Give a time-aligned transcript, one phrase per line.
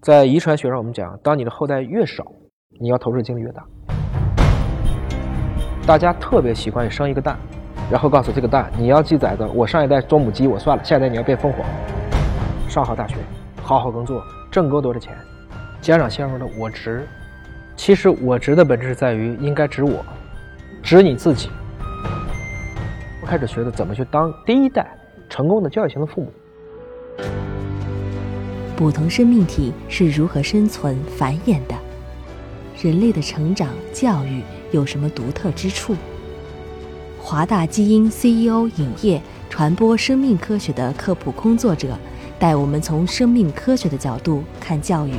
[0.00, 2.24] 在遗传学上，我们讲，当你的后代越少，
[2.80, 3.62] 你要投入的精力越大。
[5.86, 7.36] 大家特别习惯于生一个蛋，
[7.90, 11.66] 然后告诉这个蛋，你要记载的，我上一代做母鸡，我算了，下一代你要变凤凰。
[12.66, 13.16] 上好大学，
[13.62, 15.14] 好好工作，挣够多的钱。
[15.82, 17.06] 家长陷入了我值，
[17.76, 20.02] 其实我值的本质是在于应该值我，
[20.82, 21.50] 值你自己。
[23.20, 24.90] 我开始学的怎么去当第一代
[25.28, 26.32] 成功的教育型的父母。
[28.80, 31.74] 不同生命体是如何生存繁衍的？
[32.80, 35.94] 人类的成长教育有什么独特之处？
[37.18, 41.94] 华大基因 CEO 尹烨，传播生命科学的科普工作者，
[42.38, 45.12] 带我们从生命科学的角度看教育。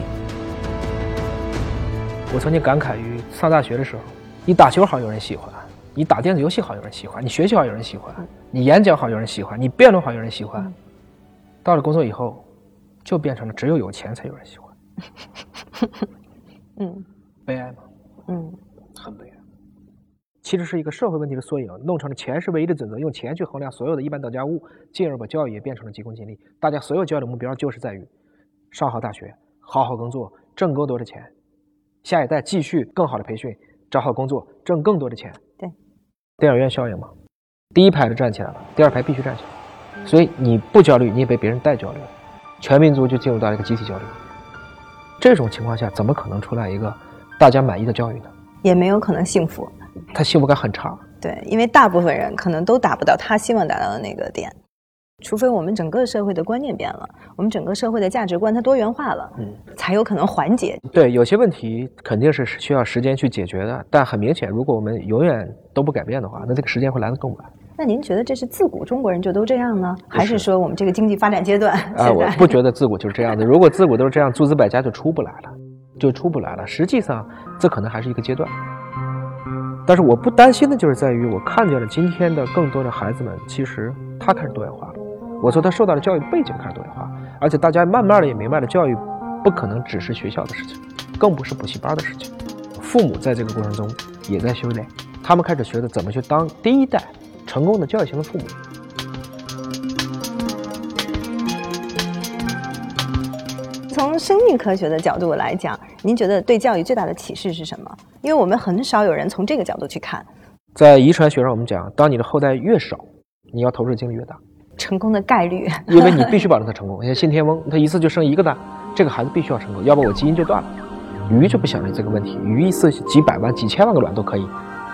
[2.33, 4.01] 我曾经感慨于上大学的时候，
[4.43, 5.53] 你打球好有人喜欢，
[5.93, 8.11] 你打电子游戏好有人喜欢，你学习好有人喜欢，
[8.49, 10.73] 你演讲好有人喜欢，你辩论好有人喜欢。
[11.61, 12.43] 到了工作以后。
[13.03, 14.75] 就变成了只有有钱才有人喜欢，
[16.79, 17.05] 嗯，
[17.45, 17.83] 悲哀吗？
[18.27, 18.51] 嗯，
[18.95, 19.37] 很悲哀。
[20.41, 26.37] 其实是一个社会问题的缩影，弄成了钱是唯一的准则，用钱去衡量所有的一般等价物，进而把教育也变成了急功近利。
[26.59, 28.07] 大家所有教育的目标就是在于
[28.71, 31.21] 上好大学，好好工作，挣更多的钱，
[32.03, 33.55] 下一代继续更好的培训，
[33.89, 35.31] 找好工作，挣更多的钱。
[35.57, 35.69] 对，
[36.37, 37.07] 电影院效应嘛，
[37.73, 41.99] 第一排的站起来了，第二排必须站起来，所以你不焦虑，你也被别人带焦虑。
[42.61, 44.03] 全民族就进入到了一个集体焦虑，
[45.19, 46.93] 这种情况下，怎么可能出来一个
[47.39, 48.25] 大家满意的教育呢？
[48.61, 49.67] 也没有可能幸福，
[50.13, 50.95] 他幸福感很差。
[51.19, 54.51] 对，因为大部分人可能都达不到他希望达到的那个点，
[55.23, 60.79] 除非我们整个社会的观念变了，我们整个社会的价值观它多元化了，嗯，才有可能缓解。
[60.91, 67.45] 对，有些问题肯定是需要时间去解决的，但很明显，如果我们永远都不改变的话，那这个时间会来得更晚。
[67.81, 71.73] 那您觉得这是自古中国人就都这样呢，还是说我们这个经济发展阶段？
[71.97, 73.43] 啊，我不觉得自古就是这样的。
[73.43, 75.49] 如果自古都是这样，诸子百家就出不来了，
[75.99, 76.67] 就出不来了。
[76.67, 77.27] 实际上，
[77.57, 78.47] 这可能还是一个阶段。
[79.87, 84.93] 但是我不担心的就是在于，我看见了今天的更多的孩子们，其实他开始多元化了。
[85.41, 87.09] 我说他受到的教育背景开始多元化，
[87.39, 88.95] 而且大家慢慢的也明白了，教育
[89.43, 90.79] 不可能只是学校的事情，
[91.17, 92.31] 更不是补习班的事情。
[92.79, 93.89] 父母在这个过程中
[94.29, 94.85] 也在修炼，
[95.23, 97.01] 他们开始学的怎么去当第一代。
[97.51, 98.45] 成功的教育型的父母，
[103.89, 107.97] 从生命科学的角度来讲，您觉得对教育最大的启示是什么？
[108.21, 110.25] 因为我们很少有人从这个角度去看。
[110.75, 112.97] 在遗传学上，我们讲，当你的后代越少，
[113.53, 114.37] 你要投入的精力越大，
[114.77, 115.67] 成功的概率。
[115.89, 117.03] 因为你必须保证他成功。
[117.03, 118.57] 像信天翁，他一次就生一个蛋，
[118.95, 120.69] 这个孩子必须要成功，要不我基因就断了。
[121.29, 124.47] 鱼就不想着这个问题，鱼一次几百万、几千万个卵都可以，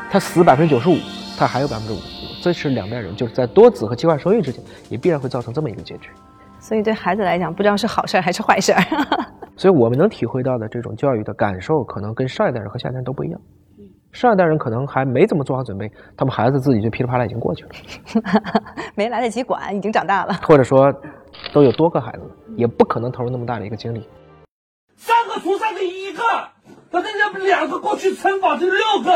[0.09, 0.95] 它死百分之九十五，
[1.37, 1.97] 它还有百分之五。
[2.41, 6.09] 这是两代人，就是在多子和计划生育之间，也必然会造成这么一个结局。
[6.59, 8.73] 所以对孩子来讲，不知道是好事还是坏事。
[9.55, 13.39] 所以我们能体会到的这种教育的感受，可能跟上一代人和下一代人都不一样。
[14.11, 17.71] 上一代人可能还没怎么做好准备，他们孩子自己就噼里啪啦已经过去了，
[18.95, 20.33] 没来得及管，已经长大了。
[20.43, 20.91] 或者说，
[21.53, 22.21] 都有多个孩子，
[22.55, 24.07] 也不可能投入那么大的一个精力。
[24.95, 26.23] 三个除三个一个，
[26.89, 29.11] 把人家两个过去乘法就六个。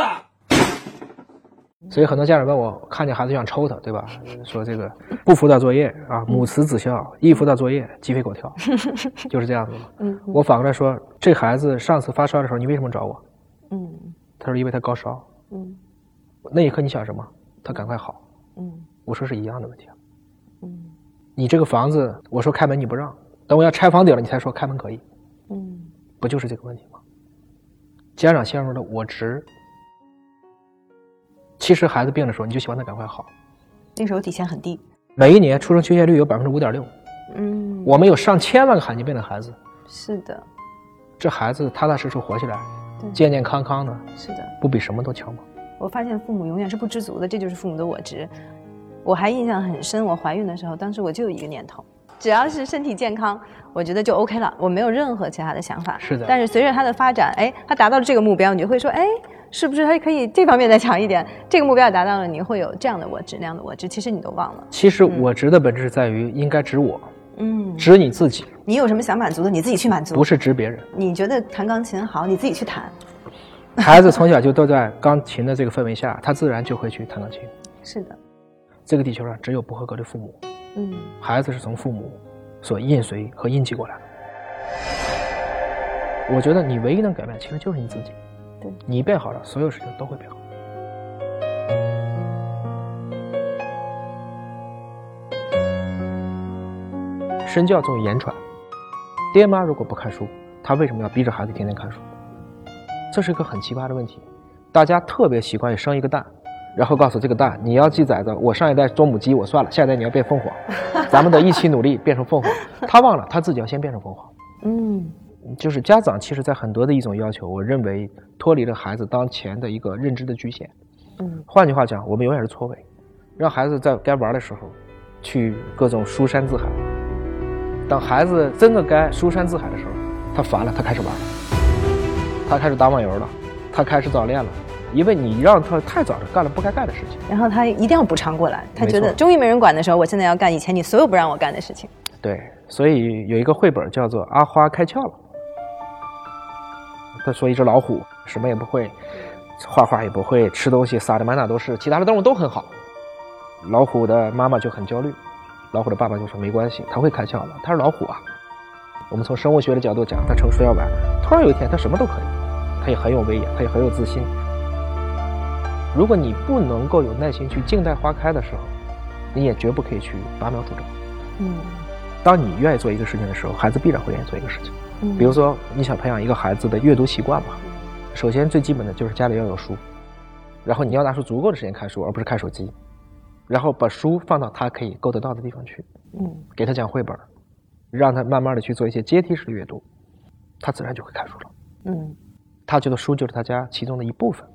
[1.90, 4.06] 所以很多家长问我，看见孩子就想抽他，对吧？
[4.44, 4.90] 说这个
[5.26, 8.54] 不辅导作业啊，母慈子孝；一辅导作业，鸡飞狗跳，
[9.30, 9.72] 就是这样子。
[9.98, 13.24] 嗯，我反过来说，这孩子上次发烧的时候，你为什么找我？
[13.72, 13.90] 嗯，
[14.38, 15.28] 他说因为他高烧。
[15.50, 15.76] 嗯，
[16.52, 17.28] 那一刻你想什么？
[17.64, 18.22] 他赶快好。
[18.58, 18.72] 嗯，
[19.04, 19.88] 我说是一样的问题。
[20.62, 20.86] 嗯，
[21.34, 23.14] 你这个房子，我说开门你不让，
[23.48, 25.00] 等我要拆房顶了，你才说开门可以。
[25.50, 25.82] 嗯，
[26.20, 27.00] 不就是这个问题吗？
[28.16, 29.44] 家长陷入了我执。
[31.62, 33.28] 其实孩子病的时候，你就希望他赶快好。
[33.96, 34.80] 那时候底线很低，
[35.14, 36.84] 每一年出生缺陷率有百分之五点六。
[37.36, 39.54] 嗯，我们有上千万个罕见病的孩子。
[39.88, 40.42] 是的，
[41.20, 42.58] 这孩子踏踏实实活下来，
[43.14, 45.44] 健健康康的，是的，不比什么都强吗？
[45.78, 48.28] 我发现父母永远是不知足的，这就是父母的我执。
[49.04, 51.86] 我还印象很深，我怀孕的时候，当时我就有一个念头，
[52.18, 53.40] 只要是身体健康，
[53.72, 56.00] 我觉得就 OK 了，我没有任何其他的想法。
[56.00, 56.26] 是的。
[56.28, 59.06] 但是随着他的发展，哎，他达到了这个目标，你就会说，哎。
[59.52, 61.28] 是不是还可以这方面再强一点？
[61.50, 64.64] 这个目标达到了，你会有这样的我执那样的我值，其实你都忘了。
[64.70, 67.00] 其实我值的本质在于应该执我，
[67.36, 68.46] 嗯，执你自己。
[68.64, 70.80] 你有什么想满足的，你自己去满足，不是执别人。
[70.96, 72.90] 你觉得弹钢琴好，你自己去弹。
[73.76, 77.42] 孩子从小就都在钢琴的这个氛围下，他自然就会去弹钢琴。
[77.84, 78.18] 是的，
[78.86, 80.34] 这个地球上只有不合格的父母，
[80.76, 82.10] 嗯，孩子是从父母
[82.62, 84.02] 所印随和印记过来的。
[86.34, 88.12] 我觉得你唯一能改变，其实就是你自己。
[88.86, 90.38] 你变好了，所有事情都会变好。
[97.48, 98.34] 身教重于言传，
[99.34, 100.26] 爹妈如果不看书，
[100.64, 102.00] 他为什么要逼着孩子天天看书？
[103.14, 104.22] 这是一个很奇葩的问题。
[104.72, 106.26] 大家特别习惯于生一个蛋，
[106.78, 110.54] 然后告诉这个蛋你要记载着我上一代做母鸡，我算了，下一代你要变凤凰，
[111.10, 112.50] 咱们得一起努力变成凤凰。
[112.88, 114.26] 他忘了他自己要先变成凤凰。
[114.64, 115.12] 嗯，
[115.58, 120.70] 就是家长其实在很多的一种要求，我认为脱离了孩子当前的一个认知的局限。
[121.20, 122.78] 嗯，换句话讲，我们永远是错位，
[123.38, 124.60] 让孩子在该玩的时候，
[125.22, 126.66] 去各种书山自海。
[127.90, 129.92] 等孩子真的该书山自海的时候，
[130.36, 131.22] 他烦了，他开始玩了，
[132.48, 133.28] 他开始打网游了，
[133.74, 134.50] 他开始早恋了，
[134.94, 137.20] 因为你让他太早的干了不该干的事情。
[137.30, 141.90] 然后他一定要补偿过来，他觉得终于没人管的时候，我现在要干以前你所有不让我干的事情。
[142.22, 145.10] 对，所以有一个绘本叫做《阿花开窍了》，
[147.26, 148.90] 他说一只老虎什么也不会，
[149.68, 152.66] 画画也不会，吃东西撒的满哪都是，其他的动物都很好，
[153.70, 155.14] 老虎的妈妈就很焦虑。
[155.72, 157.50] 老虎的爸爸就说：“没关系，他会开窍的。
[157.64, 158.20] 他是老虎啊。
[159.08, 160.86] 我们从生物学的角度讲，他成熟要晚。
[161.24, 162.24] 突然有一天，他什么都可以，
[162.84, 164.22] 他也很有威严，他也很有自信。
[165.96, 168.60] 如果你不能够有耐心去静待花开的时候，
[169.34, 170.84] 你也绝不可以去拔苗助长。
[171.40, 171.54] 嗯，
[172.22, 174.74] 当你愿意做一个事情的时候，孩子必然会愿意做一个事情。
[175.02, 177.56] 嗯，比如说你想培养一个孩子的阅读习惯嘛，
[178.14, 179.76] 首先最基本的就是家里要有书，
[180.64, 182.72] 然后你要拿出足够的时间看书，而不是看手机。”
[183.48, 185.84] 然后把书放到他可以够得到的地方去，
[186.18, 187.14] 嗯，给他讲绘本，
[187.90, 189.84] 让他慢慢的去做一些阶梯式的阅读，
[190.62, 191.52] 他自然就会看书了，
[191.86, 192.16] 嗯，
[192.66, 194.48] 他觉得书就是他家其中的一部分。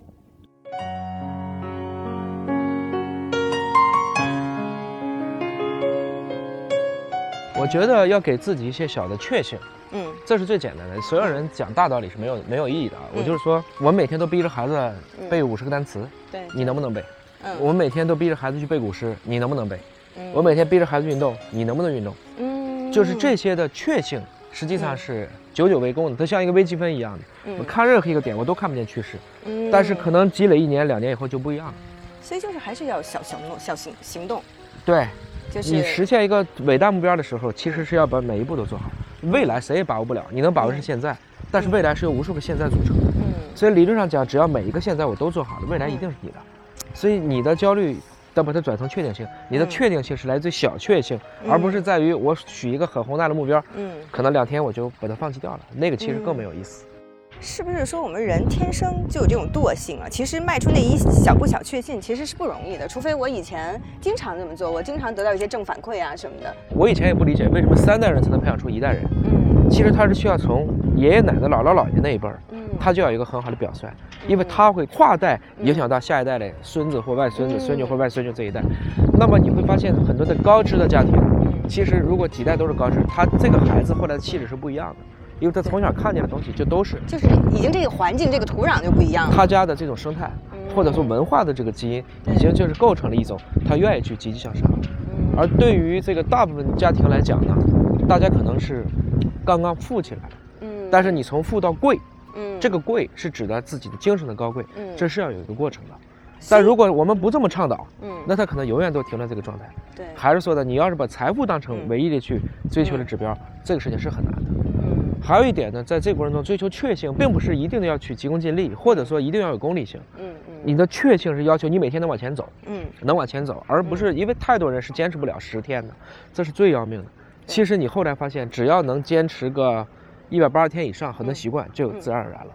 [7.58, 9.75] 我觉得要给自己一些小的确幸，嗯，
[10.26, 11.00] 这是最简单的。
[11.00, 13.04] 所有人讲大道理是没有没有意义的啊。
[13.14, 14.92] 我就是说，我每天都逼着孩子
[15.30, 17.02] 背五十个单词，对，你能不能背？
[17.60, 19.78] 我们每天都逼着孩子去背古诗，你能不能背？
[20.32, 22.12] 我每天逼着孩子运动，你能不能运动？
[22.38, 24.20] 嗯，就是这些的确性，
[24.50, 26.16] 实际上是久久为功的。
[26.16, 29.16] 它像一个微积分一样的，我看任何一个点，我都看不见趋势。
[29.44, 31.74] 嗯，但是可能积累一年、两年以后就不一样了。
[32.20, 34.42] 所以就是还是要小行动、小行行动。
[34.84, 35.06] 对，
[35.52, 38.90] 就是你实现一个伟大目标的时候，其实是要把每一步都做好。
[39.30, 41.16] 未来谁也把握不了，你能把握是现在，
[41.50, 43.04] 但是未来是由无数个现在组成的。
[43.16, 43.22] 嗯，
[43.54, 46.36] 所以理论上讲，只要每一个现在我都做好了，未来一定是你的。
[46.94, 47.98] 所以你的焦虑，
[48.34, 49.26] 要把它转成确定性。
[49.48, 51.18] 你的确定性是来自于小确幸，
[51.48, 55.60] 而不是在于我许一个很宏大的目标，嗯，可能两天我就把它放弃掉了。
[55.74, 56.84] 那个其实更没有意思。
[57.40, 60.08] 是不是说我们人天生就有这种惰性啊？
[60.08, 66.54] 其实迈出那一小步小确幸其实是不容易的，除非我以前经常这么做，我经常得到一些正反馈啊什么的。
[66.70, 69.02] 我以前也不理解为什么三代人才能培养出一代人。
[69.24, 70.66] 嗯，其实他是需要从
[70.96, 72.40] 爷爷奶奶、姥姥姥爷那一辈儿。
[72.50, 73.88] 嗯他就要一个很好的表率，
[74.28, 78.62] 因为他会跨代影响到下一代的孙子或外孙子、孙女或外孙女这一代。
[79.18, 81.14] 那么你会发现很多的高知的家庭，
[81.66, 84.96] 其实如果几代都是高知，他这个孩子后来的气质是不一样的，
[85.40, 89.34] 因为他从小看见的东西就都是，就是已经这个环境、这个土壤就不一样了。
[89.36, 90.30] 他家的这种生态，
[90.74, 94.68] 或者说文化的这个基因，已经就是构成了一种他愿意去积极向上。
[95.36, 97.54] 而对于这个大部分家庭来讲呢，
[98.08, 98.84] 大家可能是
[99.44, 100.22] 刚刚富起来，
[100.60, 101.98] 嗯，但是你从富到贵。
[102.38, 105.90] 嗯，这个贵是指的自己的精神的高贵，嗯，这是要有一个过程的。
[106.50, 109.64] 但如果我们不这么倡导，嗯，那他可能永远都停在这个状态。
[109.94, 112.38] 对，还是说的，你要是把财富当成唯一的去
[112.70, 113.34] 追求的指标，
[113.64, 114.42] 这个事情是很难的。
[115.26, 120.00] 嗯，还有一点呢，在这个过程中追求确幸，并不是一定要去急功近利，或者说一定要有功利性。
[120.18, 125.94] 嗯嗯，你的确幸是要求你每天能往前走，嗯，能往前走，而不是因为太多人是坚持不了十天的，
[126.32, 127.06] 这是最要命的。
[127.46, 129.86] 其实你后来发现，只要能坚持个。
[130.28, 132.52] 一百八十天以上，很多习惯就自然而然了。